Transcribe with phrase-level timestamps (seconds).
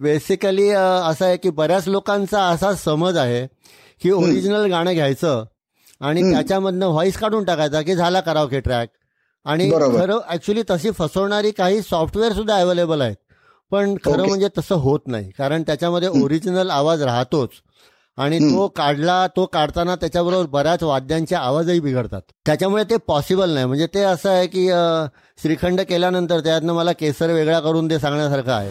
[0.00, 3.46] Basically असं आहे की बऱ्याच लोकांचा असा समज आहे
[4.02, 5.44] की ओरिजिनल गाणं घ्यायचं
[6.00, 8.88] आणि त्याच्यामधनं व्हॉइस काढून टाकायचा की झाला करावके ट्रॅक
[9.46, 13.16] आणि खरं ऍक्च्युली तशी फसवणारी काही सॉफ्टवेअर सुद्धा अवेलेबल आहेत.
[13.72, 15.30] पण खरं म्हणजे तसं होत नाही.
[15.30, 17.48] कारण त्याच्यामध्ये ओरिजिनल आवाज राहतोच.
[18.18, 22.20] आणि तो काढला तो काढताना त्याच्याबरोबर बऱ्याच वाद्यांचे आवाजही बिघडतात.
[22.46, 23.66] त्याच्यामुळे ते पॉसिबल नाही.
[23.66, 24.66] म्हणजे ते असं आहे की
[25.38, 28.70] श्रीखंड केल्यानंतर त्यातनं मला केसर वेगळा करून ते सांगण्यासारखं आहे.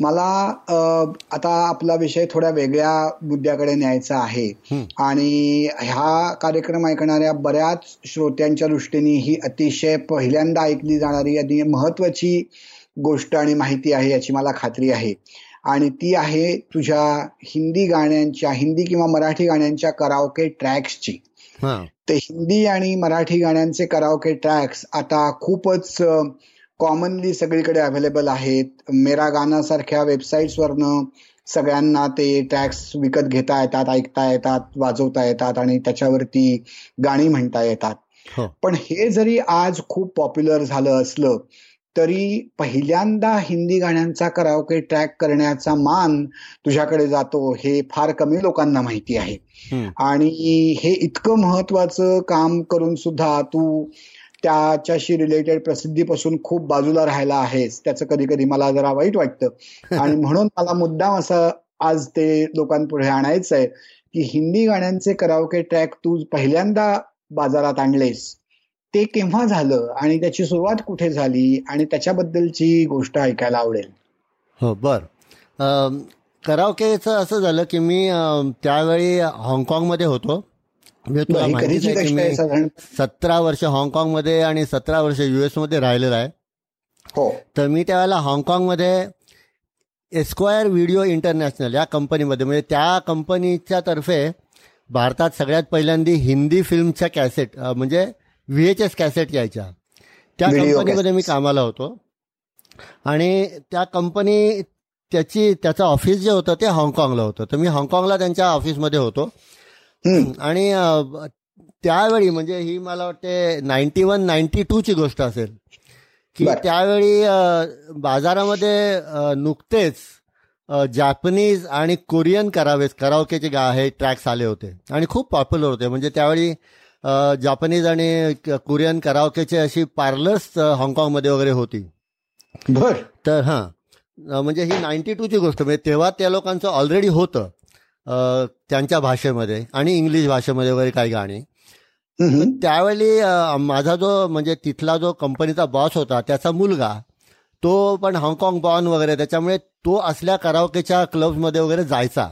[0.00, 0.22] मला
[1.32, 4.48] आता आपला विषय थोड्या वेगळ्या मुद्द्याकडे न्यायचा आहे.
[4.98, 12.38] आणि ह्या कार्यक्रम ऐकणाऱ्या बऱ्याच श्रोत्यांच्या दृष्टीने ही अतिशय पहिल्यांदा ऐकली जाणारी आणि महत्वाची
[13.04, 15.14] गोष्ट आणि माहिती आहे याची मला खात्री आहे.
[15.64, 17.02] आणि ती आहे तुझ्या
[17.44, 21.12] हिंदी गाण्यांच्या हिंदी किंवा मराठी गाण्यांच्या करावके ट्रॅक्सची.
[22.08, 25.96] ते हिंदी आणि मराठी गाण्यांचे करावके ट्रॅक्स आता खूपच
[26.80, 28.64] कॉमनली सगळीकडे अवेलेबल आहेत.
[28.92, 31.04] मेरा गाना सारख्या वेबसाईट्सवरनं
[31.46, 36.64] सगळ्यांना ते ट्रॅक्स विकत घेता येतात ऐकता येतात वाजवता येतात आणि त्याच्यावरती
[37.04, 37.94] गाणी म्हणता येतात.
[38.26, 38.46] हो.
[38.62, 41.36] पण हे जरी आज खूप पॉप्युलर झालं असलं
[41.96, 46.24] तरी पहिल्यांदा हिंदी गाण्यांचा करावके ट्रॅक करण्याचा मान
[46.66, 49.36] तुझ्याकडे जातो हे फार कमी लोकांना माहिती आहे.
[49.96, 50.28] आणि
[50.82, 53.84] हे इतकं महत्वाचं काम करून सुद्धा तू
[54.42, 59.48] त्याच्याशी रिलेटेड प्रसिद्धीपासून खूप बाजूला राहायला आहेस त्याचं कधी कधी मला जरा वाईट वाटतं.
[60.00, 61.50] आणि म्हणून मला मुद्दाम असं
[61.80, 63.66] आज ते लोकांपुढे आणायचं आहे
[64.14, 66.98] की हिंदी गाण्यांचे करावके ट्रॅक तू पहिल्यांदा
[67.30, 68.34] बाजारात आणलेस
[68.94, 73.88] ते केव्हा झालं आणि त्याची सुरुवात कुठे झाली आणि त्याच्याबद्दलची गोष्ट ऐकायला आवडेल?
[74.60, 74.98] हो बर.
[76.46, 78.08] करावकेचं असं झालं की मी
[78.62, 80.47] त्यावेळी हाँगकाँगमध्ये होतो.
[82.98, 86.28] सतरा वर्ष हाँगकाँगमध्ये आणि सतरा वर्ष युएसमध्ये राहिलेला आहे.
[87.16, 87.34] हो.
[87.56, 89.06] तर मी त्यावेळेला हाँगकाँगमध्ये
[90.12, 94.30] एस्क्वायर व्हिडिओ इंटरनॅशनल या कंपनीमध्ये म्हणजे त्या कंपनीच्या तर्फे
[94.90, 98.06] भारतात सगळ्यात पहिल्यांदा हिंदी फिल्मच्या कॅसेट म्हणजे
[98.48, 99.70] व्ही एच एस कॅसेट यायच्या.
[100.38, 101.98] त्या कंपनीमध्ये मी कामाला होतो.
[103.04, 104.62] आणि त्या कंपनी
[105.12, 107.44] त्याची त्याचं ऑफिस जे होतं ते हाँगकाँगला होतं.
[107.44, 109.28] तर मी हाँगकाँगला त्यांच्या ऑफिसमध्ये होतो.
[110.04, 110.70] आणि
[111.84, 115.54] त्यावेळी म्हणजे ही मला वाटते नाईन्टी वन नाईन्टी टू ची गोष्ट असेल.
[116.36, 117.22] की त्यावेळी
[118.00, 119.00] बाजारामध्ये
[119.36, 119.94] नुकतेच
[120.94, 124.72] जॅपनीज आणि कोरियन करावेस करावकेचे गा हे ट्रॅक्स आले होते.
[124.90, 125.88] आणि खूप पॉप्युलर होते.
[125.88, 126.52] म्हणजे त्यावेळी
[127.42, 128.34] जपानीज आणि
[128.66, 131.82] कोरियन करावकेची अशी पार्लर्स हाँगकाँगमध्ये वगैरे होती.
[132.68, 132.92] बर.
[133.26, 134.42] तर हां.
[134.42, 135.62] म्हणजे ही नाईन्टी टूची गोष्ट.
[135.62, 137.48] म्हणजे तेव्हा त्या लोकांचं ऑलरेडी होतं.
[138.08, 141.40] त्यांच्या भाषेमध्ये आणि इंग्लिश भाषेमध्ये वगैरे काही गाणी.
[142.62, 143.20] त्यावेळी
[143.60, 146.92] माझा जो म्हणजे तिथला जो कंपनीचा बॉस होता त्याचा मुलगा
[147.62, 152.28] तो पण हाँगकाँग बॉन वगैरे त्याच्यामुळे तो असल्या करावकेच्या क्लब्समध्ये वगैरे जायचा.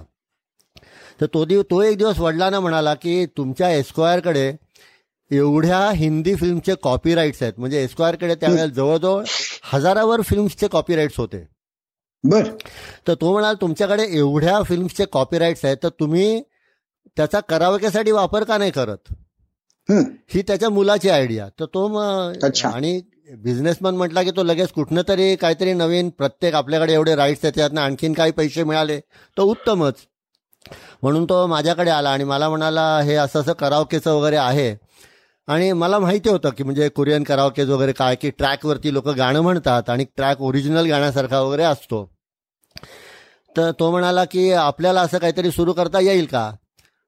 [1.21, 4.53] तर तो दिव तो एक दिवस वडिलांना म्हणाला की तुमच्या एस्क्वायरकडे
[5.31, 7.53] एवढ्या हिंदी फिल्मचे कॉपीराईट्स आहेत.
[7.59, 9.25] म्हणजे एस्क्वायरकडे त्यावेळेला जवळजवळ
[9.73, 11.45] हजारावर फिल्म्सचे कॉपीराईट्स होते.
[12.29, 12.45] बर.
[13.09, 16.43] तर तो म्हणाल तुमच्याकडे एवढ्या फिल्म्सचे कॉपीराईट्स आहेत तर तुम्ही
[17.17, 19.13] त्याचा करावक्यासाठी वापर का नाही करत?
[19.91, 20.43] ही.
[20.43, 22.33] त्याच्या मुलाची आयडिया तर तो मग
[22.65, 23.03] आणि
[23.35, 27.81] बिझनेसमॅन म्हटला की तो लगेच कुठनं तरी काहीतरी नवीन प्रत्येक आपल्याकडे एवढे राईट्स आहेत त्यातनं
[27.81, 29.01] आणखीन काही पैसे मिळाले
[29.39, 29.95] तर उत्तमच.
[31.03, 34.77] म्हणून तो माझ्याकडे आला आणि मला म्हणाला हे असं असं करावकेचं वगैरे आहे.
[35.47, 39.91] आणि मला माहिती होतं की म्हणजे कोरियन करावकेज वगैरे काय की ट्रॅकवरती लोक गाणं म्हणतात
[39.91, 42.16] आणि ट्रॅक ओरिजिनल गाण्यासारखा वगैरे असतो.
[43.57, 46.51] तर तो म्हणाला की आपल्याला असं काहीतरी सुरू करता येईल का?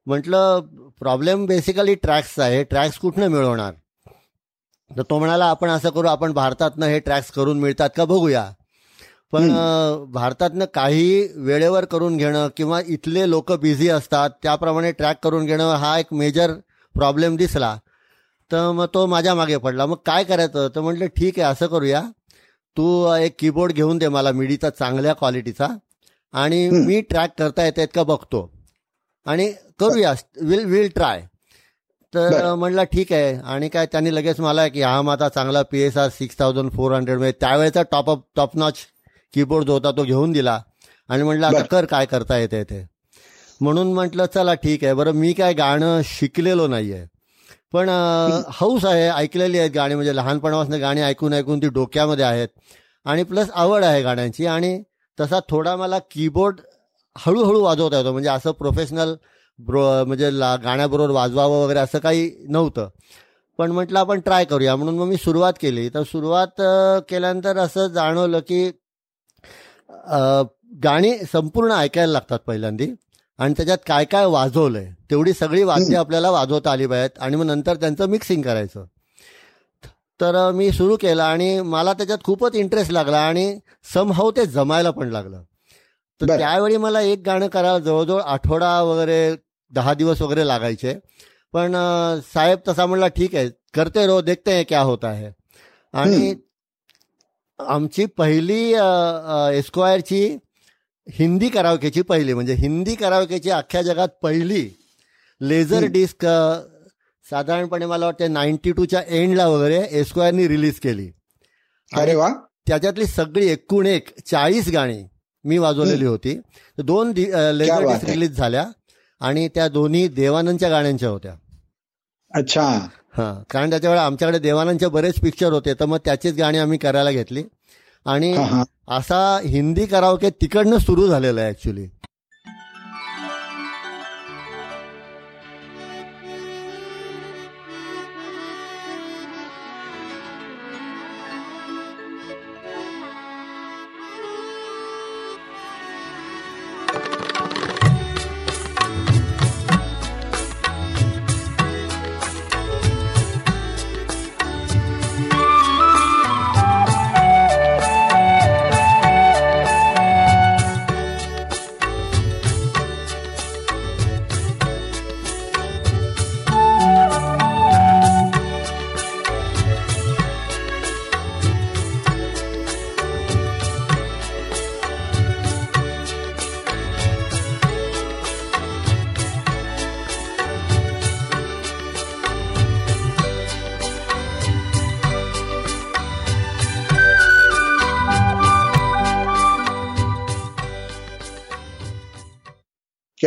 [0.07, 0.59] म्हटलं
[0.99, 2.63] प्रॉब्लेम बेसिकली ट्रॅक्सचा आहे.
[2.63, 3.73] ट्रॅक्स कुठनं मिळवणार?
[4.91, 8.49] तर तो म्हणाला आपण असं करू आपण भारतातनं हे ट्रॅक्स करून मिळतात का बघूया.
[9.31, 9.51] पण
[10.11, 15.97] भारतातनं काही वेळेवर करून घेणं किंवा इथले लोक बिझी असतात त्याप्रमाणे ट्रॅक करून घेणं हा
[15.99, 16.53] एक मेजर
[16.95, 17.77] प्रॉब्लेम दिसला.
[18.51, 19.85] तर मग तो माझ्या मागे पडला.
[19.85, 20.67] मग काय करायचं?
[20.67, 22.01] तर म्हटलं ठीक आहे असं करूया.
[22.77, 25.67] तू एक कीबोर्ड घेऊन दे मला मिडीचा चांगल्या क्वालिटीचा
[26.33, 28.49] आणि मी ट्रॅक करता येत का बघतो.
[29.25, 31.21] आणि करूया विल विल ट्राय
[32.13, 33.33] तर म्हटलं ठीक आहे.
[33.35, 36.93] आणि काय त्यांनी लगेच मला की हा माझा चांगला P S R six thousand four
[36.93, 38.77] hundred म्हणजे त्यावेळेचा टॉप टॉप नॉच
[39.33, 40.59] कीबोर्ड जो होता तो घेऊन दिला.
[41.09, 42.85] आणि म्हटलं आता कर काय करता येते ते.
[43.61, 44.93] म्हणून म्हटलं चला ठीक आहे.
[44.93, 47.05] बरं मी काय गाणं शिकलेलो नाहीये.
[47.73, 47.89] पण
[48.59, 52.47] हौस आहे ऐकलेली आहेत गाणी म्हणजे लहानपणापासून गाणी ऐकून ऐकून ती डोक्यामध्ये आहेत.
[53.05, 54.45] आणि प्लस आवड आहे गाण्यांची.
[54.45, 54.81] आणि
[55.17, 56.59] तसा थोडा मला कीबोर्ड
[57.15, 58.11] हळूहळू वाजवता येतो.
[58.11, 59.15] म्हणजे असं प्रोफेशनल
[59.59, 62.89] ब्रो म्हणजे ला गाण्याबरोबर वाजवावं वगैरे असं काही नव्हतं.
[63.59, 64.75] पण म्हटलं आपण ट्राय करूया.
[64.75, 65.87] म्हणून मग मी सुरुवात केली.
[65.89, 66.61] तर सुरुवात
[67.09, 68.69] केल्यानंतर असं जाणवलं की
[70.83, 72.87] गाणी संपूर्ण ऐकायला लागतात पहिल्यांदी.
[73.39, 77.75] आणि त्याच्यात काय काय वाजवलंय तेवढी सगळी वाद्य आपल्याला वाजवता आली पाहिजेत आणि मग नंतर
[77.75, 78.85] त्यांचं मिक्सिंग करायचं.
[80.19, 83.53] तर मी सुरू केलं आणि मला त्याच्यात खूपच इंटरेस्ट लागला आणि
[83.93, 85.43] समहाव ते जमायला पण लागलं.
[86.21, 89.35] तर त्यावेळी मला एक गाणं करायला जवळजवळ आठवडा वगैरे
[89.71, 90.93] दहा दिवस वगैरे लागायचे.
[91.53, 91.75] पण
[92.33, 95.31] साहेब तसा म्हणला ठीक आहे करते रो देखते हैं क्या होता है.
[95.93, 96.33] आणि
[97.59, 98.61] आमची पहिली
[99.57, 100.37] एस्क्वायरची
[101.13, 104.69] हिंदी करावकेची पहिली म्हणजे हिंदी करावकेची अख्ख्या जगात पहिली
[105.41, 106.25] लेझर डिस्क
[107.25, 111.09] साधारणपणे मला वाटतं नाईन्टी टूच्या एंडला वगैरे एस्क्वायरनी रिलीज केली.
[111.91, 112.29] अरे वा.
[112.67, 115.03] त्याच्यातली सगळी एकूण एक चाळीस गाणी
[115.45, 116.39] मी वाजवलेली होती.
[116.77, 117.11] दोन
[117.53, 118.65] लेझर डिस्क रिलीज झाल्या
[119.21, 121.33] आणि त्या दोन्ही देवानंदच्या गाण्यांच्या होत्या.
[122.31, 122.63] अच्छा.
[123.17, 127.43] हा कारण त्याच्यावेळी आमच्याकडे देवानंदचे बरेच पिक्चर होते तर मग त्याचीच गाणी आम्ही करायला घेतली.
[128.05, 128.33] आणि
[128.87, 131.87] असा हिंदी करावके तिकडनं सुरू झालेला आहे ऍक्च्युली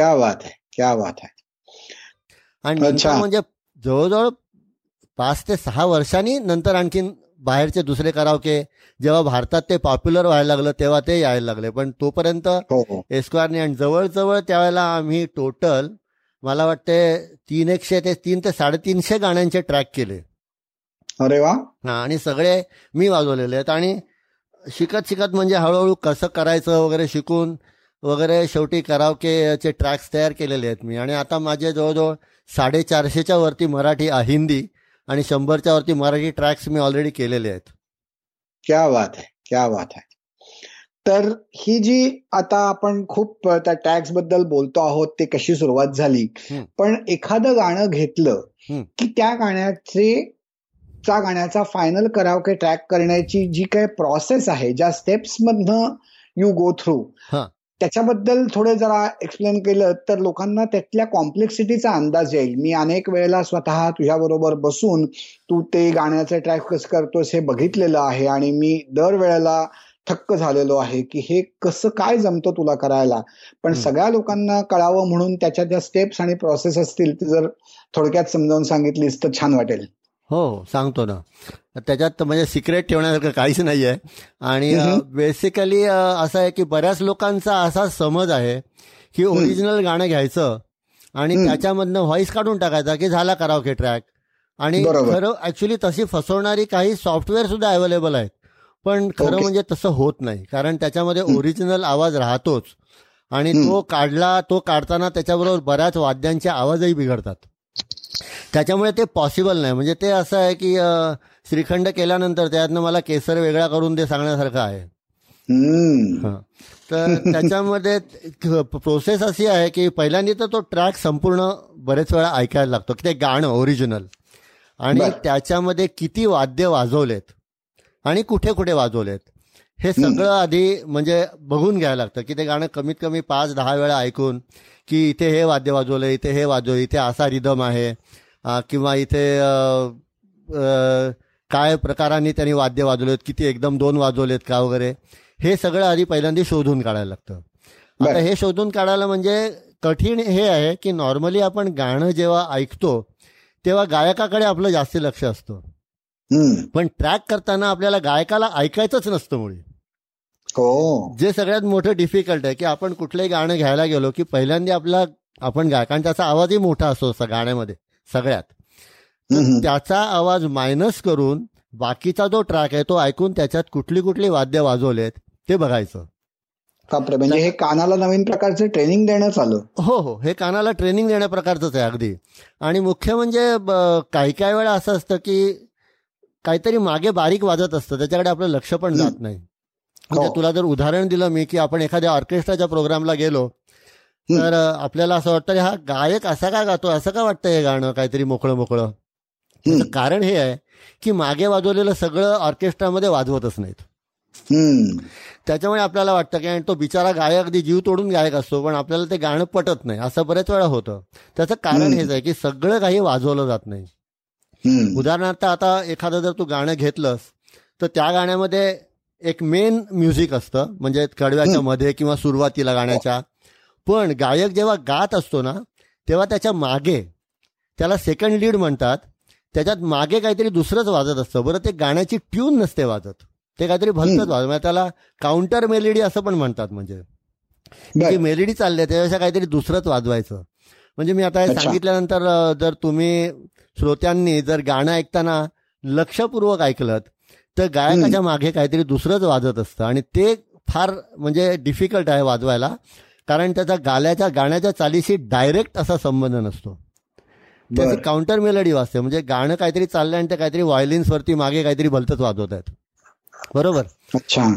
[0.02, 1.40] क्या बात आहे क्या बात आहे
[2.64, 3.40] आणि म्हणजे
[3.82, 4.28] जवळजवळ
[5.18, 8.62] पाच ते सहा वर्षांनी नंतर आणखीन बाहेरचे दुसरे करावके
[9.00, 11.70] जेव्हा भारतात ते पॉप्युलर व्हायला लागलं तेव्हा ते यायला लागले.
[11.70, 12.48] पण तोपर्यंत
[13.10, 13.64] एस्क्वायरने हो, हो.
[13.64, 15.88] आणि जवळजवळ त्यावेळेला आम्ही टोटल
[16.42, 16.98] मला वाटते
[17.50, 20.20] तीन एकशे ते तीन ते साडेतीनशे गाण्यांचे ट्रॅक केले.
[21.20, 21.52] अरे वा!
[21.86, 22.62] हा आणि सगळे
[22.94, 23.70] मी वाजवलेले आहेत.
[23.70, 23.98] आणि
[24.64, 27.56] शिकत शिकत म्हणजे हळूहळू कसं करायचं वगैरे शिकून
[28.02, 30.96] वगैरे शेवटी करावकेचे ट्रॅक्स तयार केलेले आहेत मी.
[30.96, 32.14] आणि आता माझे जवळजवळ
[32.50, 34.62] साडेचारशेच्या वरती मराठी हिंदी
[35.08, 37.60] आणि शंभरच्या वरती मराठी ट्रॅक्स मी ऑलरेडी केलेले आहेत.
[38.64, 40.10] क्या बात आहे क्या बात आहे
[41.06, 46.26] तर ही जी आता आपण खूप त्या टॅक्सबद्दल बोलतो आहोत ते कशी सुरुवात झाली
[46.78, 50.14] पण एखादं गाणं घेतलं की त्या गाण्याचे
[51.06, 55.94] त्या गाण्याचा फायनल करावके ट्रॅक करण्याची जी काही प्रोसेस आहे ज्या स्टेप्स मधनं
[56.36, 57.02] यू गो थ्रू
[57.82, 62.54] त्याच्याबद्दल थोडं जरा एक्सप्लेन केलं तर लोकांना त्यातल्या कॉम्प्लेक्सिटीचा अंदाज येईल.
[62.54, 68.26] मी अनेक वेळेला स्वतः तुझ्याबरोबर बसून तू ते गाण्याचं ट्रॅक कसं करतोस हे बघितलेलं आहे
[68.26, 69.64] आणि मी दर वेळेला
[70.06, 73.20] थक्क झालेलो आहे की हे कसं काय जमतं तुला करायला.
[73.64, 77.48] पण सगळ्या लोकांना कळावं म्हणून त्याच्या ज्या स्टेप्स आणि प्रोसेस असतील ते जर
[77.94, 79.86] थोडक्यात समजावून सांगितलीस तर छान वाटेल.
[80.32, 81.20] हो सांगतो ना.
[81.86, 83.98] त्याच्यात म्हणजे सिक्रेट ठेवण्यासारखं काहीच नाही आहे
[84.40, 84.74] आणि
[85.04, 88.60] बेसिकली असं आहे की बऱ्याच लोकांचा असा समज आहे
[89.14, 90.58] की ओरिजिनल गाणं घ्यायचं
[91.14, 94.02] आणि त्याच्यामधनं व्हॉइस काढून टाकायचा की झाला करावके ट्रॅक
[94.58, 98.30] आणि खरं ऍक्च्युली तशी फसवणारी काही सॉफ्टवेअर सुद्धा अवेलेबल आहेत.
[98.84, 100.44] पण खरं म्हणजे तसं होत नाही.
[100.44, 102.62] कारण त्याच्यामध्ये ओरिजिनल आवाज राहतोच.
[103.30, 107.34] आणि तो काढला तो काढताना त्याच्याबरोबर बऱ्याच वाद्यांचे आवाजही बिघडतात.
[108.52, 109.72] त्याच्यामुळे ते पॉसिबल नाही.
[109.72, 110.74] म्हणजे ते असं आहे की
[111.46, 114.84] श्रीखंड केल्यानंतर त्यातनं मला केसर वेगळा करून ते सांगण्यासारखं आहे.
[116.90, 117.98] तर त्याच्यामध्ये
[118.74, 121.48] प्रोसेस अशी आहे की पहिल्यांदा तर तो ट्रॅक संपूर्ण
[121.84, 124.04] बरेच वेळा ऐकायला लागतो की ते गाणं ओरिजिनल
[124.80, 127.32] आणि त्याच्यामध्ये किती वाद्य वाजवलेत
[128.04, 129.18] आणि कुठे कुठे वाजवलेत
[129.78, 133.98] हे सगळं आधी म्हणजे बघून घ्यायला लागतं की ते गाणं कमीत कमी पाच दहा वेळा
[133.98, 134.38] ऐकून
[134.88, 137.92] की इथे हे वाद्य वाजवलं इथे हे वाजव इथे असा रिदम आहे
[138.44, 139.38] किंवा इथे
[141.50, 144.94] काय प्रकारांनी त्यांनी वाद्य वाजवलेत किती एकदम दोन वाजवलेत का वगैरे
[145.42, 147.40] हे सगळं आधी पहिल्यांदा शोधून काढायला लागतं.
[148.00, 149.50] आता हे शोधून काढायला म्हणजे
[149.82, 153.00] कठीण हे आहे की नॉर्मली आपण गाणं जेव्हा ऐकतो
[153.64, 155.60] तेव्हा गायकाकडे आपलं जास्त लक्ष असतं.
[156.74, 159.56] पण ट्रॅक करताना आपल्याला गायकाला ऐकायचंच नसतं मुळे.
[160.56, 161.16] हो.
[161.18, 165.04] जे सगळ्यात मोठं डिफिकल्ट आहे की आपण कुठलंही गाणं घ्यायला गेलो की पहिल्यांदा आपला
[165.40, 167.74] आपण गायकांचा आवाजही मोठा असतो गाण्यामध्ये.
[168.08, 168.42] सगळ्यात.
[169.62, 171.44] त्याचा आवाज मायनस करून
[171.74, 175.12] बाकीचा जो ट्रॅक आहे तो ऐकून त्याच्यात कुठली कुठली वाद्य वाजवलेत
[175.48, 176.04] ते बघायचं.
[176.88, 180.14] म्हणजे हे कानाला नवीन प्रकारचं ट्रेनिंग देण्यात आलं हो हो.
[180.20, 182.14] हे कानाला ट्रेनिंग देण्या प्रकारचंच आहे अगदी.
[182.60, 183.56] आणि मुख्य म्हणजे
[184.12, 185.52] काही काही वेळा असं असतं की
[186.44, 187.98] काहीतरी मागे बारीक वाजत असतं.
[187.98, 189.36] त्याच्याकडे आपलं लक्ष पण जात नाही.
[190.10, 190.34] म्हणजे हो.
[190.36, 193.48] तुला जर उदाहरण दिलं मी की आपण एखाद्या ऑर्केस्ट्राच्या प्रोग्रामला गेलो
[194.28, 196.88] तर आपल्याला असं वाटतं हा गायक असा का गातो?
[196.88, 197.92] असं का वाटतं हे गाणं?
[197.92, 198.90] काहीतरी मोकळं मोकळं.
[199.92, 200.56] कारण हे आहे
[201.02, 203.82] की मागे वाजवलेलं सगळं ऑर्केस्ट्रामध्ये वाजवतच नाहीत.
[205.46, 209.16] त्याच्यामुळे आपल्याला वाटतं की तो बिचारा गायक अगदी जीव तोडून गायक असतो पण आपल्याला ते
[209.16, 210.00] गाणं पटत नाही.
[210.00, 211.00] असं बरेच वेळा होतं.
[211.36, 213.84] त्याचं कारण हेच आहे की सगळं काही वाजवलं जात नाही.
[214.98, 217.20] उदाहरणार्थ आता एखादं जर तू गाणं घेतलंस
[217.80, 218.78] तर त्या गाण्यामध्ये
[219.22, 223.20] एक मेन म्युझिक असतं म्हणजे कडव्याच्या मध्ये किंवा सुरुवातीला गाण्याच्या.
[223.86, 225.52] पण गायक जेव्हा गात असतो ना
[226.08, 227.00] तेव्हा त्याच्यामागे
[227.78, 228.98] त्याला सेकंड लीड म्हणतात
[229.54, 231.42] त्याच्यात मागे काहीतरी दुसरंच वाजत असतं.
[231.44, 233.14] बरं ते गाण्याची ट्यून नसते वाजत.
[233.58, 234.46] ते काहीतरी भलतच वाजत.
[234.46, 234.88] म्हणजे त्याला
[235.20, 237.00] काउंटर मेलेडी असं पण म्हणतात म्हणजे.
[237.94, 240.42] जी मेलेडी चालली त्याच्यापेक्षा काहीतरी दुसरंच वाजवायचं.
[240.98, 242.22] म्हणजे मी आता हे सांगितल्यानंतर
[242.60, 243.30] जर तुम्ही
[243.78, 245.44] श्रोत्यांनी जर गाणं ऐकताना
[245.84, 246.98] लक्षपूर्वक ऐकलं
[247.56, 249.84] तर गायकाच्या मागे काहीतरी दुसरंच वाजत असतं.
[249.84, 250.34] आणि ते
[250.68, 252.74] फार म्हणजे डिफिकल्ट आहे वाजवायला.
[253.28, 256.78] कारण त्याचा गाल्याच्या गाण्याच्या चालीशी डायरेक्ट असा संबंध नसतो.
[257.70, 259.00] त्याची काउंटर मेलडी वाजते.
[259.00, 262.70] म्हणजे गाणं काहीतरी चाललंय आणि ते काहीतरी व्हायलिन्स वरती मागे काहीतरी भलतच वाजवत आहेत.
[263.54, 263.82] बरोबर?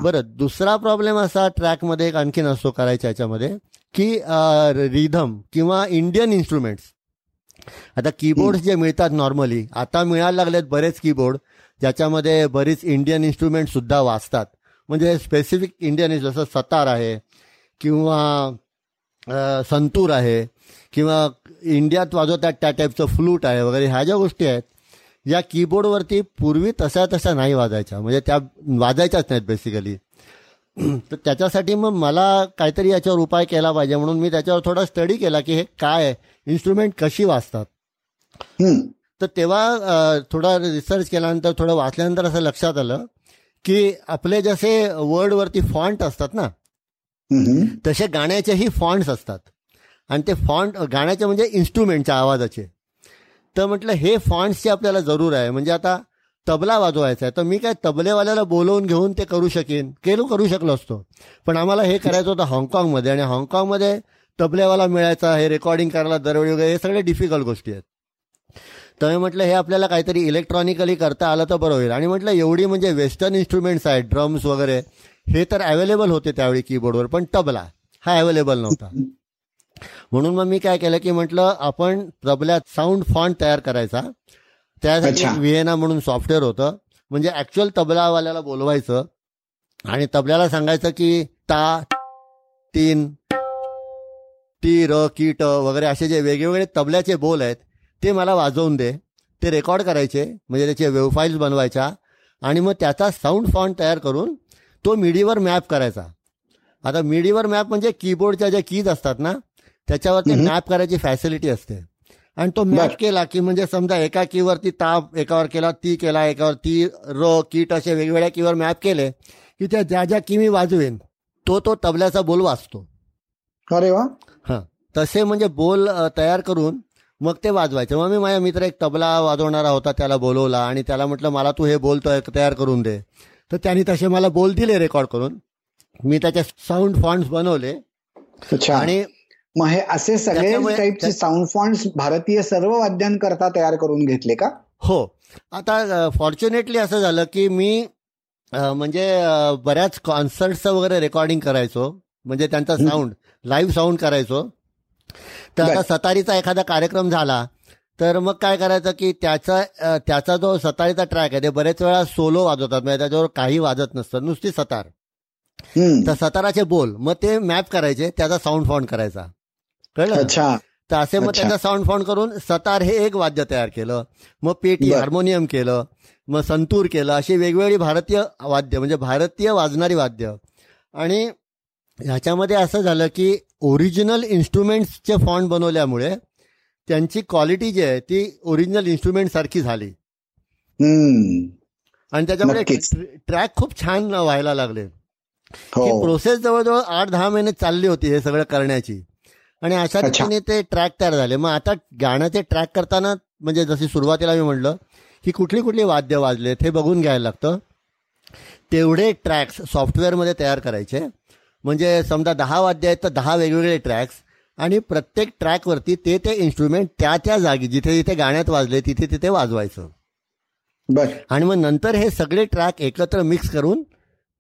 [0.04, 3.50] बरं दुसरा प्रॉब्लेम असा ट्रॅकमध्ये एक आणखीन असतो करायच्या याच्यामध्ये
[3.96, 4.12] की
[4.90, 6.84] रिधम किंवा इंडियन इन्स्ट्रुमेंट्स
[7.98, 11.38] आता कीबोर्ड जे मिळतात नॉर्मली आता मिळायला लागलेत बरेच कीबोर्ड
[11.82, 14.46] ज्याच्यामध्ये बरीच इंडियन इन्स्ट्रुमेंट सुद्धा वाचतात
[14.90, 17.16] म्हणजे स्पेसिफिक इंडियन जसं सतार आहे
[17.82, 18.52] किंवा
[19.70, 20.46] संतूर आहे
[20.94, 21.28] किंवा
[21.64, 24.64] इंडियात वाजवतात त्या टाईपचं फ्लूट आहे वगैरे ह्या ज्या गोष्टी आहेत
[25.26, 28.00] या कीबोर्डवरती पूर्वी तशा तशा नाही वाजायच्या.
[28.00, 28.38] म्हणजे त्या
[28.80, 29.96] वाजायच्याच नाहीत बेसिकली
[31.12, 35.40] तर त्याच्यासाठी मग मला काहीतरी याच्यावर उपाय केला पाहिजे म्हणून मी त्याच्यावर थोडा स्टडी केला
[35.40, 36.14] की हे काय
[36.48, 37.66] इन्स्ट्रुमेंट कशी वाजतात.
[39.22, 43.06] तर तेव्हा थोडा रिसर्च केल्यानंतर थोडं वाचल्यानंतर असं लक्षात आलं
[43.66, 46.48] की आपले जसे वर्डवरती फॉन्ट असतात ना
[47.88, 49.40] तसे गाण्याचेही फॉन्ट्स असतात.
[50.10, 52.66] आणि ते फॉन्ट गाण्याचे म्हणजे इन्स्ट्रुमेंटच्या आवाजाचे.
[53.58, 55.98] तर म्हटलं हे फॉन्ट्सची आपल्याला जरूर आहे म्हणजे आता
[56.50, 59.92] तबला वाजवायचा आहे तर मी काय तबलेवाल्याला बोलवून घेऊन ते करू शकेन?
[60.04, 61.04] केलो करू शकलो असतो.
[61.46, 64.00] पण आम्हाला हे करायचं होतं हाँगकाँगमध्ये आणि हाँगकाँगमध्ये
[64.42, 67.84] तबलेवाला मिळायचा हे रेकॉर्डिंग करायला दरवेळी वगैरे हे सगळे डिफिकल्ट गोष्टी आहेत.
[69.02, 71.92] तर मी म्हटलं हे आपल्याला काहीतरी इलेक्ट्रॉनिकली करता आलं तर बरं होईल.
[71.92, 74.82] आणि म्हटलं एवढी म्हणजे वेस्टर्न इन्स्ट्रुमेंट्स आहेत ड्रम्स वगैरे
[75.28, 77.66] हे तर अवेलेबल होते त्यावेळी कीबोर्डवर पण तबला
[78.04, 78.90] हा अवेलेबल नव्हता.
[80.12, 84.02] म्हणून मग मी काय केलं की म्हटलं आपण तबल्यात साऊंड फॉन्ट तयार करायचा.
[84.84, 86.78] त्यासाठी व्हिएना म्हणून सॉफ्टवेअर होतं.
[87.12, 89.06] म्हणजे ऍक्च्युअल तबलावाल्याला बोलवायचं
[89.86, 91.80] आणि तबल्याला सांगायचं की ता
[92.74, 93.14] तीन
[94.64, 97.56] टी र की ट वगैरे असे जे वेगवेगळे तबल्याचे बोल आहेत
[98.04, 98.92] ते मला वाजवून दे.
[99.42, 100.24] ते रेकॉर्ड करायचे.
[100.50, 101.90] म्हणजे त्याचे वेब फाईल्स बनवायच्या.
[102.42, 104.34] आणि मग त्याचा साऊंड फॉन्ट तयार करून
[104.86, 106.04] तो मिडीवर मॅप करायचा.
[106.84, 109.34] आता मिडीवर मॅप म्हणजे कीबोर्डच्या ज्या कीज असतात ना
[109.88, 111.80] त्याच्यावरती मॅप करायची फॅसिलिटी असते.
[112.38, 116.54] आणि तो मॅप केला की म्हणजे समजा एका कीवरती ताप एकावर केला ती केला एकावर
[116.54, 119.10] ती र कीट असे वेगवेगळ्या कीवर मॅप केले
[119.60, 120.98] की त्या ज्या ज्या की मी वाजवेन
[121.48, 122.86] तो तो तबल्याचा बोल वाचतो.
[123.68, 124.04] अरे वा.
[124.50, 124.62] हा.
[124.98, 126.80] तसे म्हणजे बोल तयार करून
[127.22, 127.96] मग ते वाजवायचे.
[127.96, 131.66] मग मी माझ्या मित्र एक तबला वाजवणारा होता त्याला बोलवला आणि त्याला म्हटलं मला तू
[131.66, 133.00] हे बोल तयार करून दे.
[133.52, 135.38] तर त्यांनी तसे मला बोल दिले रेकॉर्ड करून.
[136.04, 137.74] मी त्याचे साऊंड फॉन्ट्स बनवले.
[138.74, 139.04] आणि
[139.56, 144.50] मग हे असे सगळे टाईपचे साऊंड फॉन्ट्स भारतीय सर्व वाद्यांकरता तयार करून घेतले का?
[144.80, 145.06] हो.
[145.52, 147.86] आता फॉर्च्युनेटली असं झालं की मी
[148.54, 149.08] म्हणजे
[149.64, 151.90] बऱ्याच कॉन्सर्टचं वगैरे रेकॉर्डिंग करायचो.
[152.26, 153.14] म्हणजे त्यांचा साऊंड
[153.46, 154.48] लाईव्ह साऊंड करायचो.
[155.58, 157.46] तर आता सतारीचा एखादा कार्यक्रम झाला
[158.00, 159.62] तर मग काय करायचं की त्याचा
[160.08, 164.26] त्याचा जो सतारीचा ट्रॅक आहे ते बरेच वेळा सोलो वाजवतात म्हणजे त्याच्यावर काही वाजत नसतं
[164.26, 164.88] नुसती सतार.
[166.08, 169.26] तर सताराचे बोल मग ते मॅप करायचे त्याचा साऊंड फाउंड करायचा.
[169.96, 170.16] कळलं?
[170.90, 174.04] तर असे मग त्याचा साऊंड फाउंड करून सतार हे एक वाद्य तयार केलं
[174.44, 175.84] मग पेटी हार्मोनियम केलं
[176.28, 180.34] मग संतूर केलं अशी वेगवेगळी भारतीय वाद्य म्हणजे भारतीय वाजणारी वाद्य.
[180.94, 181.24] आणि
[182.00, 186.16] ह्याच्यामध्ये असं झालं की ओरिजिनल इन्स्ट्रुमेंट्सचे फॉन्ट बनवल्यामुळे
[186.88, 189.92] त्यांची क्वालिटी जी आहे ती ओरिजिनल इन्स्ट्रुमेंट सारखी झाली.
[192.12, 192.64] आणि त्याच्यामुळे
[193.28, 194.82] ट्रॅक खूप छान व्हायला लागले.
[194.82, 196.02] ही.
[196.02, 199.02] प्रोसेस जवळजवळ आठ दहा महिने चालली होती हे सगळं करण्याची.
[199.62, 201.36] आणि अशा रीतीने ते ट्रॅक तयार झाले.
[201.36, 204.76] मग आता गाण्याचे ट्रॅक करताना म्हणजे जशी सुरुवातीला मी म्हणलं
[205.24, 207.58] की कुठली कुठली वाद्य वाजलेत हे बघून घ्यायला लागतं.
[208.72, 211.08] तेवढे ट्रॅक्स सॉफ्टवेअरमध्ये तयार करायचे.
[211.64, 214.16] म्हणजे समजा दहा वाद्य आहेत तर दहा वेगवेगळे ट्रॅक्स
[214.58, 219.30] आणि प्रत्येक ट्रॅकवरती ते ते इन्स्ट्रुमेंट त्या त्या जागी जिथे जिथे गाण्यात वाजले तिथे तिथे
[219.30, 219.88] वाजवायचं.
[221.30, 223.84] आणि मग नंतर हे सगळे ट्रॅक एकत्र मिक्स करून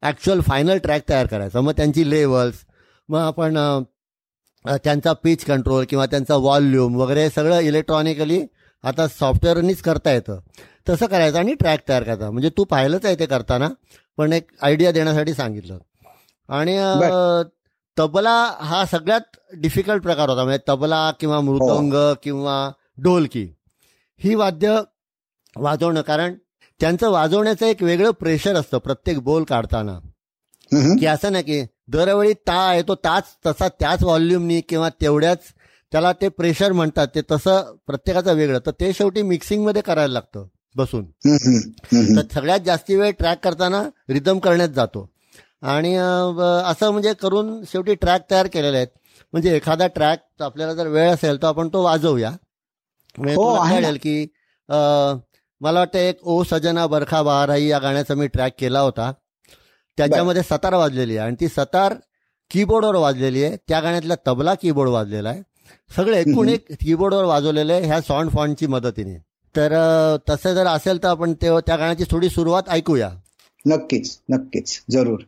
[0.03, 1.61] ॲक्च्युअल फायनल ट्रॅक तयार करायचा.
[1.61, 2.63] मग त्यांची लेवल्स
[3.09, 3.57] मग आपण
[4.83, 8.41] त्यांचा पिच कंट्रोल किंवा त्यांचा वॉल्यूम वगैरे सगळं इलेक्ट्रॉनिकली
[8.83, 10.39] आता सॉफ्टवेअरनीच करता येतं.
[10.89, 13.69] तसं करायचं आणि ट्रॅक तयार करायचा म्हणजे तू पाहिलंच आहे ते करताना
[14.17, 15.77] पण एक आयडिया देण्यासाठी सांगितलं.
[16.49, 16.77] आणि
[17.99, 20.43] तबला हा सगळ्यात डिफिकल्ट प्रकार होता.
[20.43, 22.13] म्हणजे तबला किंवा मृदंग हो.
[22.23, 22.71] किंवा
[23.03, 23.47] ढोलकी
[24.21, 24.79] ही वाद्य
[25.55, 26.01] वाजवणं.
[26.01, 26.33] कारण
[26.79, 29.99] त्यांचं वाजवण्याचं एक वेगळं प्रेशर असतं प्रत्येक बोल काढताना.
[30.99, 35.39] की असं नाही की दरवेळी ता आहे तो ताच तसा त्याच व्हॉल्यूमनी किंवा तेवढ्याच
[35.91, 37.07] त्याला ते प्रेशर म्हणतात.
[37.15, 38.59] ते तसं प्रत्येकाचं वेगळं.
[38.65, 41.05] तर ते शेवटी मिक्सिंगमध्ये करायला लागतं बसून.
[42.17, 45.14] तर सगळ्यात जास्ती वेळ ट्रॅक करताना रिदम करण्यात जातो.
[45.65, 48.87] आणि असं म्हणजे करून शेवटी ट्रॅक तयार केलेले आहेत.
[49.33, 52.31] म्हणजे एखादा ट्रॅक आपल्याला जर वेळ असेल तर आपण तो वाजवूया.
[53.17, 54.25] म्हणजे हो, कळेल की
[54.69, 59.11] मला वाटतं एक ओ सजना बरखा बहाराई या गाण्याचा मी ट्रॅक केला होता.
[59.97, 61.93] त्याच्यामध्ये सतार वाजलेली आहे आणि ती सतार
[62.51, 63.55] कीबोर्डवर वाजलेली आहे.
[63.67, 65.41] त्या गाण्यातला तबला कीबोर्ड वाजलेला आहे.
[65.95, 69.17] सगळे एकूण एक कीबोर्डवर वाजवलेले ह्या सॉन्ड फॉन्टची मदतीने.
[69.55, 69.73] तर
[70.29, 73.09] तसं जर असेल तर आपण ते त्या गाण्याची थोडी सुरुवात ऐकूया.
[73.65, 74.79] नक्कीच नक्कीच.
[74.91, 75.19] जरूर.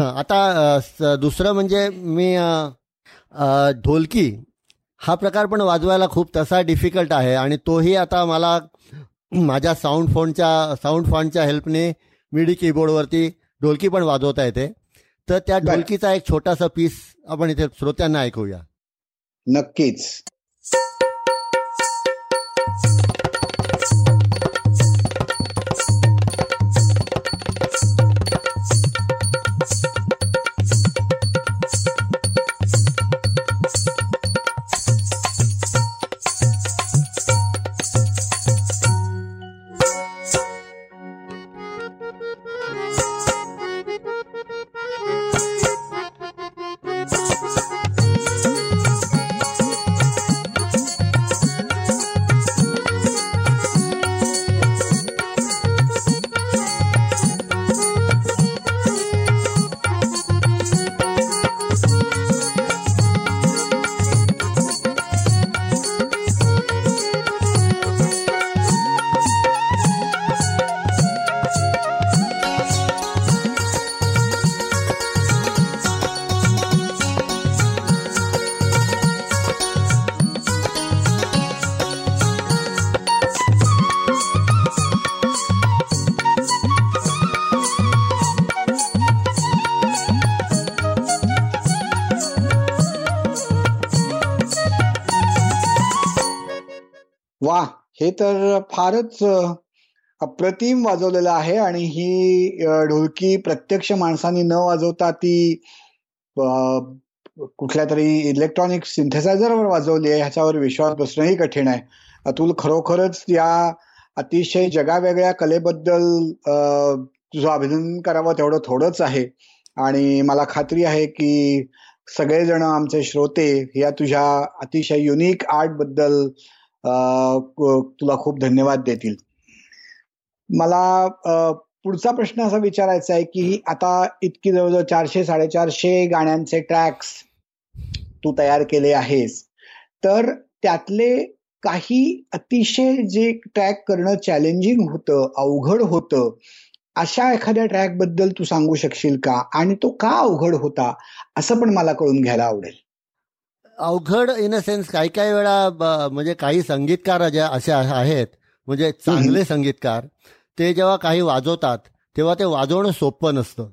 [0.00, 2.34] आता दुसरं म्हणजे मी
[3.84, 4.30] ढोलकी
[5.00, 8.58] हा प्रकार पण वाजवायला खूप तसा डिफिकल्ट आहे आणि तोही आता मला
[9.32, 11.92] माझ्या साऊंड फोनच्या साऊंड फोनच्या हेल्पने
[12.32, 13.28] मिडी कीबोर्डवरती
[13.62, 14.72] ढोलकी पण वाजवता येते.
[15.28, 18.58] तर त्या ढोलकीचा एक छोटासा पीस आपण इथे श्रोत्यांना ऐकूया.
[19.46, 20.22] नक्कीच.
[97.40, 97.60] वा
[98.00, 99.22] हे तर फारच
[100.20, 105.34] अप्रतिम वाजवलेलं आहे आणि ही ढोलकी प्रत्यक्ष माणसांनी न वाजवता ती
[107.56, 111.80] कुठल्या तरी इलेक्ट्रॉनिक सिंथेसायझरवर वाजवली आहे ह्याच्यावर विश्वास बसणंही कठीण आहे.
[112.26, 113.72] अतुल खरोखरच या
[114.16, 116.30] अतिशय जगावेगळ्या कलेबद्दल
[117.34, 119.24] तुझं अभिनंदन करावं तेवढं थोडंच आहे.
[119.76, 121.66] आणि मला खात्री आहे की
[122.18, 124.22] सगळेजण आमचे श्रोते या तुझ्या
[124.62, 126.26] अतिशय युनिक आर्टबद्दल
[126.84, 129.14] तुला खूप धन्यवाद देतील.
[130.50, 131.06] मला
[131.84, 137.12] पुढचा प्रश्न असा विचारायचा आहे की आता इतकी जवळजवळ चारशे साडेचारशे गाण्यांचे ट्रॅक्स
[138.24, 139.42] तू तयार केले आहेस.
[140.04, 141.16] तर त्यातले
[141.62, 146.30] काही अतिशय जे ट्रॅक करणं चॅलेंजिंग होतं अवघड होतं
[146.96, 149.42] अशा एखाद्या ट्रॅकबद्दल तू सांगू शकशील का?
[149.54, 150.92] आणि तो का अवघड होता?
[151.36, 152.72] असं पण मला कळून घ्यायला आवडेल.
[153.80, 158.26] अवघड इन अ सेन्स काही काही वेळा म्हणजे काही संगीतकार असे आहेत
[158.68, 160.06] म्हणजे चांगले संगीतकार
[160.58, 161.78] ते जेव्हा काही वाजवतात
[162.16, 163.68] तेव्हा ते वाजवणं सोपं नसतं.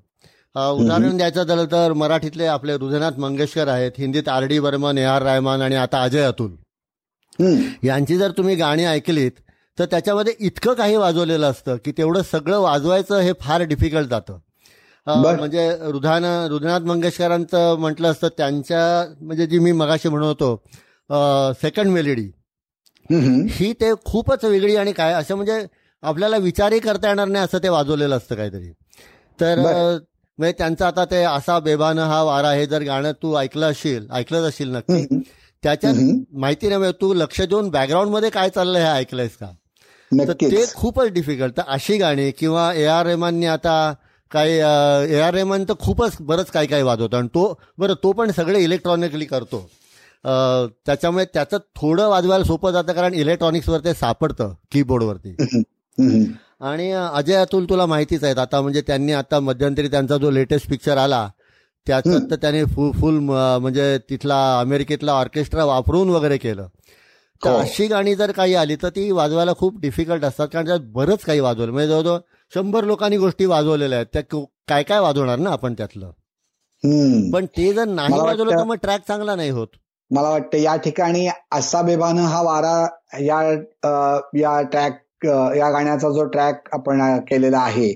[0.55, 5.23] उदाहरण द्यायचं झालं तर मराठीतले आपले हृदयनाथ मंगेशकर आहेत हिंदीत R D Burman A R
[5.23, 6.55] Rahman आणि आता अजय अतुल.
[7.83, 9.31] यांची जर तुम्ही गाणी ऐकलीत
[9.77, 14.37] तर त्याच्यामध्ये इतकं काही वाजवलेलं असतं की तेवढं सगळं वाजवायचं हे फार डिफिकल्ट जातं.
[15.07, 18.81] म्हणजे रुधान रुद्रनाथ मंगेशकरांचं म्हटलं असतं त्यांच्या
[19.21, 20.55] म्हणजे जी मी मगाशी म्हणतो
[21.61, 22.29] सेकंड मेलेडी
[23.49, 25.65] ही ते खूपच वेगळी आणि काय असं म्हणजे
[26.03, 28.71] आपल्याला विचारही करता येणार नाही असं ते वाजवलेलं असतं काहीतरी.
[29.39, 29.59] तर
[30.39, 34.43] म्हणजे त्यांचं आता ते असा बेबान हा वारा हे जर गाणं तू ऐकलं असेल ऐकलंच
[34.43, 35.05] असेल नक्की
[35.63, 35.93] त्याच्यात
[36.33, 39.51] माहिती नाही तू लक्ष देऊन बॅकग्राऊंडमध्ये काय चाललंय हे ऐकलंयस का?
[40.11, 43.77] तर ते खूपच डिफिकल्ट तर अशी गाणी किंवा ए आर रेहमानने आता
[44.31, 48.31] काही ए आर रेहमान तर खूपच बरंच काही काही वाजवतो आणि तो बरं तो पण
[48.31, 49.67] सगळे इलेक्ट्रॉनिकली करतो.
[50.85, 55.35] त्याच्यामुळे त्याचं थोडं वाजवायला सोपं जातं कारण इलेक्ट्रॉनिक्सवर ते सापडतं कीबोर्डवरती
[56.61, 58.37] आणि अजय अतुल तुला माहितीच आहेत.
[58.37, 61.27] आता म्हणजे त्यांनी आता मध्यंतरी त्यांचा जो लेटेस्ट पिक्चर आला
[61.87, 66.67] त्याच्यात तर त्याने फुल फुल म्हणजे तिथला अमेरिकेतला ऑर्केस्ट्रा वापरून वगैरे केलं.
[67.41, 67.57] तर हो.
[67.57, 71.39] अशी गाणी जर काही आली तर ती वाजवायला खूप डिफिकल्ट असतात कारण त्यात बरंच काही
[71.39, 71.71] वाजवलं.
[71.71, 72.19] म्हणजे जवळजवळ
[72.51, 74.07] शंभर लोकांनी गोष्टी वाजवलेल्या आहेत.
[74.13, 76.11] त्या काय काय वाजवणार ना आपण त्यातलं?
[77.31, 79.67] पण ते जर नाही वाजवलं तर मग ट्रॅक चांगला नाही होत.
[80.11, 82.75] मला वाटतं या ठिकाणी असा बेबान हा वारा
[83.21, 83.41] या
[84.39, 85.25] या ट्रॅक
[85.57, 87.91] या गाण्याचा जो ट्रॅक आपण केलेला आहे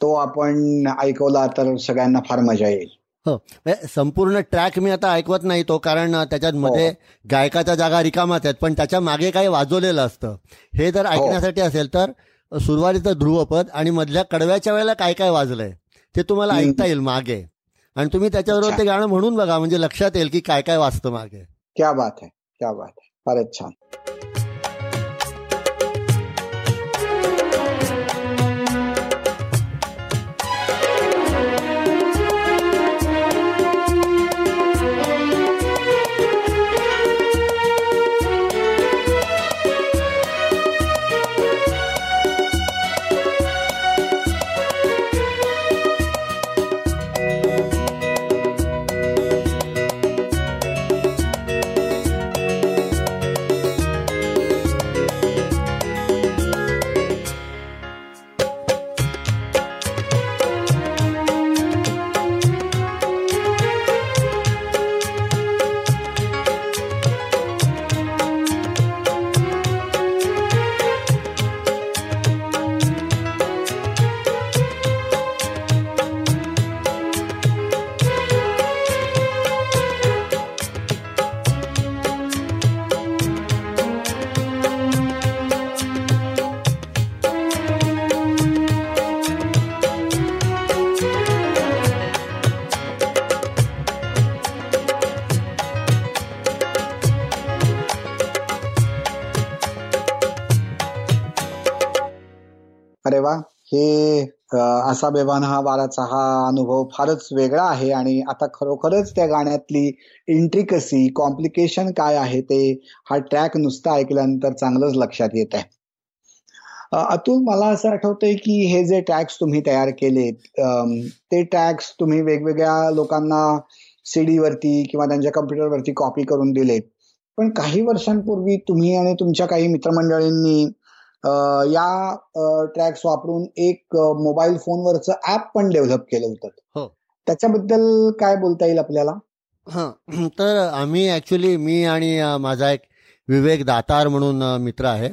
[0.00, 2.88] तो आपण ऐकवला तर सगळ्यांना फार मजा येईल.
[3.26, 3.34] हो.
[3.34, 6.58] म्हणजे संपूर्ण ट्रॅक मी आता ऐकवत नाही तो कारण त्याच्यात हो.
[6.60, 6.92] मध्ये
[7.24, 8.54] गायकाच्या जागा रिकामाच आहेत.
[8.54, 10.36] पण त्याच्यामागे काही वाजवलेलं असतं.
[10.78, 11.12] हे जर हो.
[11.12, 12.10] ऐकण्यासाठी असेल तर
[12.52, 15.72] सुरुवातीचं ध्रुवपद आणि मधल्या कडव्याच्या वेळेला काय काय वाजलंय
[16.14, 17.44] ते तुम्हाला ऐकता येईल मागे.
[17.96, 21.44] आणि तुम्ही त्याच्याबरोबर ते गाणं म्हणून बघा म्हणजे लक्षात येईल की काय काय वाजतं मागे.
[21.76, 22.28] क्या बात आहे
[22.60, 23.10] क्या बात आहे.
[23.26, 23.70] फारच छान.
[103.06, 103.32] अरे वा
[103.66, 103.82] हे
[104.54, 109.86] असा बेवान हा वाराचा हा अनुभव फारच वेगळा आहे आणि आता खरोखरच त्या गाण्यातली
[110.28, 112.60] इंट्रिकसी कॉम्प्लिकेशन काय आहे ते
[113.10, 115.64] हा ट्रॅक नुसता ऐकल्यानंतर चांगलंच लक्षात येत आहे.
[116.94, 120.34] अतुल मला असं आठवतंय की हे जे ट्रॅक्स तुम्ही तयार केलेत
[121.32, 123.40] ते ट्रॅक्स तुम्ही वेगवेगळ्या लोकांना
[124.06, 126.82] सीडी वरती किंवा त्यांच्या कम्प्युटरवरती कॉपी करून दिलेत.
[127.38, 130.66] पण काही वर्षांपूर्वी तुम्ही आणि तुमच्या काही मित्रमंडळींनी
[131.72, 132.16] या
[132.74, 136.48] ट्रॅक्स वापरून एक मोबाईल फोनवरच ऍप पण डेव्हलप केलं होतं.
[136.74, 136.96] हो.
[137.26, 139.12] त्याच्याबद्दल काय बोलता येईल आपल्याला?
[139.66, 139.90] हा.
[140.38, 142.80] तर आम्ही ऍक्च्युली मी आणि माझा एक
[143.28, 145.10] विवेक दातार म्हणून मित्र आहे.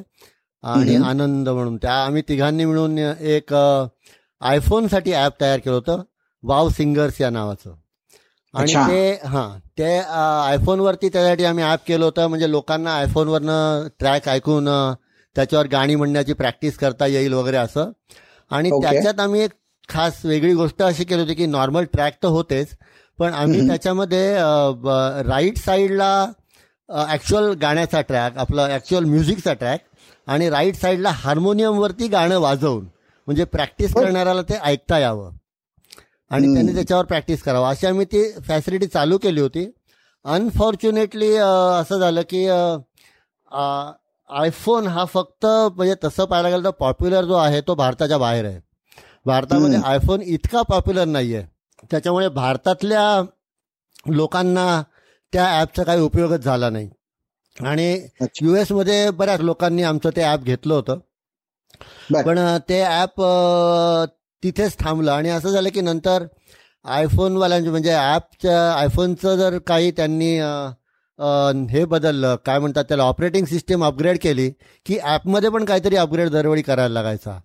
[0.64, 1.78] आणि आनंद म्हणून.
[1.78, 3.54] त्या आम्ही तिघांनी मिळून एक
[4.42, 6.02] आयफोनसाठी ऍप तयार केलं होतं.
[6.44, 7.74] वाव सिंगर्स या नावाचं.
[8.54, 9.98] आणि ते हा ते
[10.48, 12.28] आयफोन वरती त्यासाठी आम्ही ऍप केलं होतं.
[12.28, 14.68] म्हणजे लोकांना आयफोनवरनं ट्रॅक ऐकून
[15.36, 17.92] त्याच्यावर गाणी म्हणण्याची प्रॅक्टिस करता येईल वगैरे असं.
[18.52, 19.52] आणि त्याच्यात आम्ही एक
[19.90, 22.76] खास वेगळी गोष्ट अशी केली होती की नॉर्मल ट्रॅक तर होतेच
[23.20, 24.34] पण आम्ही त्याच्यामध्ये
[25.30, 26.12] राईट साईडला
[27.10, 29.80] ऍक्च्युअल गाण्याचा ट्रॅक आपला ऍक्च्युअल म्युझिकचा ट्रॅक
[30.28, 32.84] आणि राईट साईडला हार्मोनियमवरती गाणं वाजवून
[33.28, 35.32] म्हणजे प्रॅक्टिस करणाऱ्याला ते ऐकता यावं.
[36.32, 37.70] आणि त्यांनी त्याच्यावर प्रॅक्टिस करावं.
[37.70, 39.66] अशी आम्ही ती फॅसिलिटी चालू केली होती.
[40.26, 42.46] अनफॉर्च्युनेटली असं झालं की
[44.40, 48.60] आयफोन हा फक्त म्हणजे तसं पाहायला गेलं तर पॉप्युलर जो आहे तो भारताच्या बाहेर आहे.
[49.26, 51.46] भारतामध्ये आयफोन इतका पॉप्युलर नाही आहे
[51.92, 53.04] त्याच्यामुळे भारतातल्या
[54.08, 54.66] लोकांना
[55.34, 56.90] त्या ॲपचा काही उपयोगच झाला नाही.
[57.58, 57.94] आणि
[58.42, 61.00] युएसमध्ये बऱ्याच लोकांनी आमचं ते ॲप घेतलं होतं.
[62.24, 63.22] पण ते ॲप
[64.44, 65.12] तिथेच थांबलं.
[65.12, 66.26] आणि असं झालं की नंतर
[66.86, 70.38] आयफोनवाल्यांचे म्हणजे ॲपच्या आयफोनचं जर काही त्यांनी
[71.70, 74.50] हे बदललं काय म्हणतात त्याला ऑपरेटिंग सिस्टीम अपग्रेड केली
[74.86, 77.40] की ॲपमध्ये पण काहीतरी अपग्रेड दरवेळी करायला लागायचा.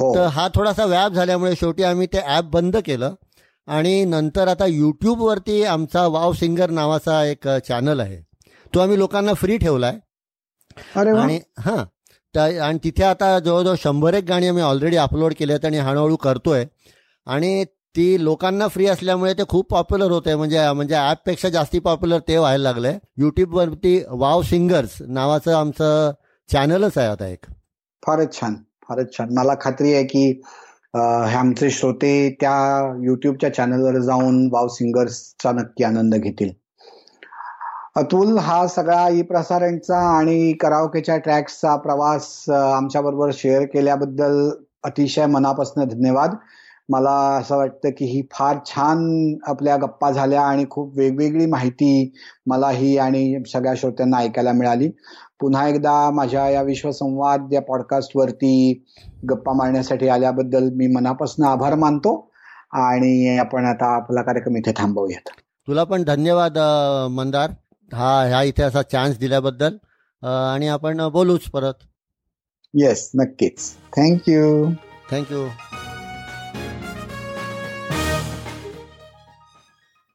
[0.00, 0.14] हो.
[0.14, 3.14] तर हा थोडासा व्याप झाल्यामुळे शेवटी आम्ही ते ॲप बंद केलं.
[3.66, 8.20] आणि नंतर आता यूट्यूबवरती आमचा वाव सिंगर नावाचा एक चॅनल आहे.
[8.74, 9.98] तो आम्ही लोकांना फ्री ठेवलाय.
[10.96, 11.84] आणि हां.
[12.58, 16.64] आणि तिथे आता जवळजवळ शंभर एक गाणी आम्ही ऑलरेडी अपलोड केली आहेत आणि हळूहळू करतोय.
[17.26, 20.34] आणि ती लोकांना फ्री असल्यामुळे ते खूप पॉप्युलर होते.
[20.34, 26.10] म्हणजे म्हणजे ॲपपेक्षा जास्ती पॉप्युलर ते व्हायला लागलंय युट्यूबवरती वाव सिंगर्स नावाचं आमचं
[26.48, 27.46] चॅनलच आहे आता एक.
[28.02, 28.54] फारच छान
[28.88, 29.28] फारच छान.
[29.38, 30.24] मला खात्री आहे की
[30.94, 32.54] हे आमचे श्रोते त्या
[33.04, 36.50] युट्यूबच्या चॅनलवर जाऊन वाव सिंगर्सचा नक्की आनंद घेतील.
[37.96, 44.48] अतुल हा सगळा ई प्रसारणचा आणि करावकेच्या ट्रॅक्सचा प्रवास आमच्या बरोबर शेअर केल्याबद्दल
[44.84, 46.34] अतिशय मनापासून धन्यवाद.
[46.92, 48.98] मला असं वाटतं की ही फार छान
[49.46, 51.92] आपल्या गप्पा झाल्या आणि खूप वेगवेगळी माहिती
[52.46, 54.88] मला ही आणि सगळ्या श्रोत्यांना ऐकायला मिळाली.
[55.40, 58.84] पुन्हा एकदा माझ्या या विश्वसंवाद या पॉडकास्टवरती
[59.30, 62.16] गप्पा मारण्यासाठी आल्याबद्दल मी मनापासून आभार मानतो
[62.72, 65.28] आणि आपण आता आपला कार्यक्रम इथे थांबवूयात.
[65.68, 66.58] तुला पण धन्यवाद
[67.10, 67.50] मंदार.
[67.92, 69.76] हा ह्या इथे असा चान्स दिल्याबद्दल.
[70.22, 71.74] आणि आपण बोलूच परत.
[72.74, 73.70] येस नक्कीच.
[73.96, 74.70] Thank you
[75.10, 75.46] thank you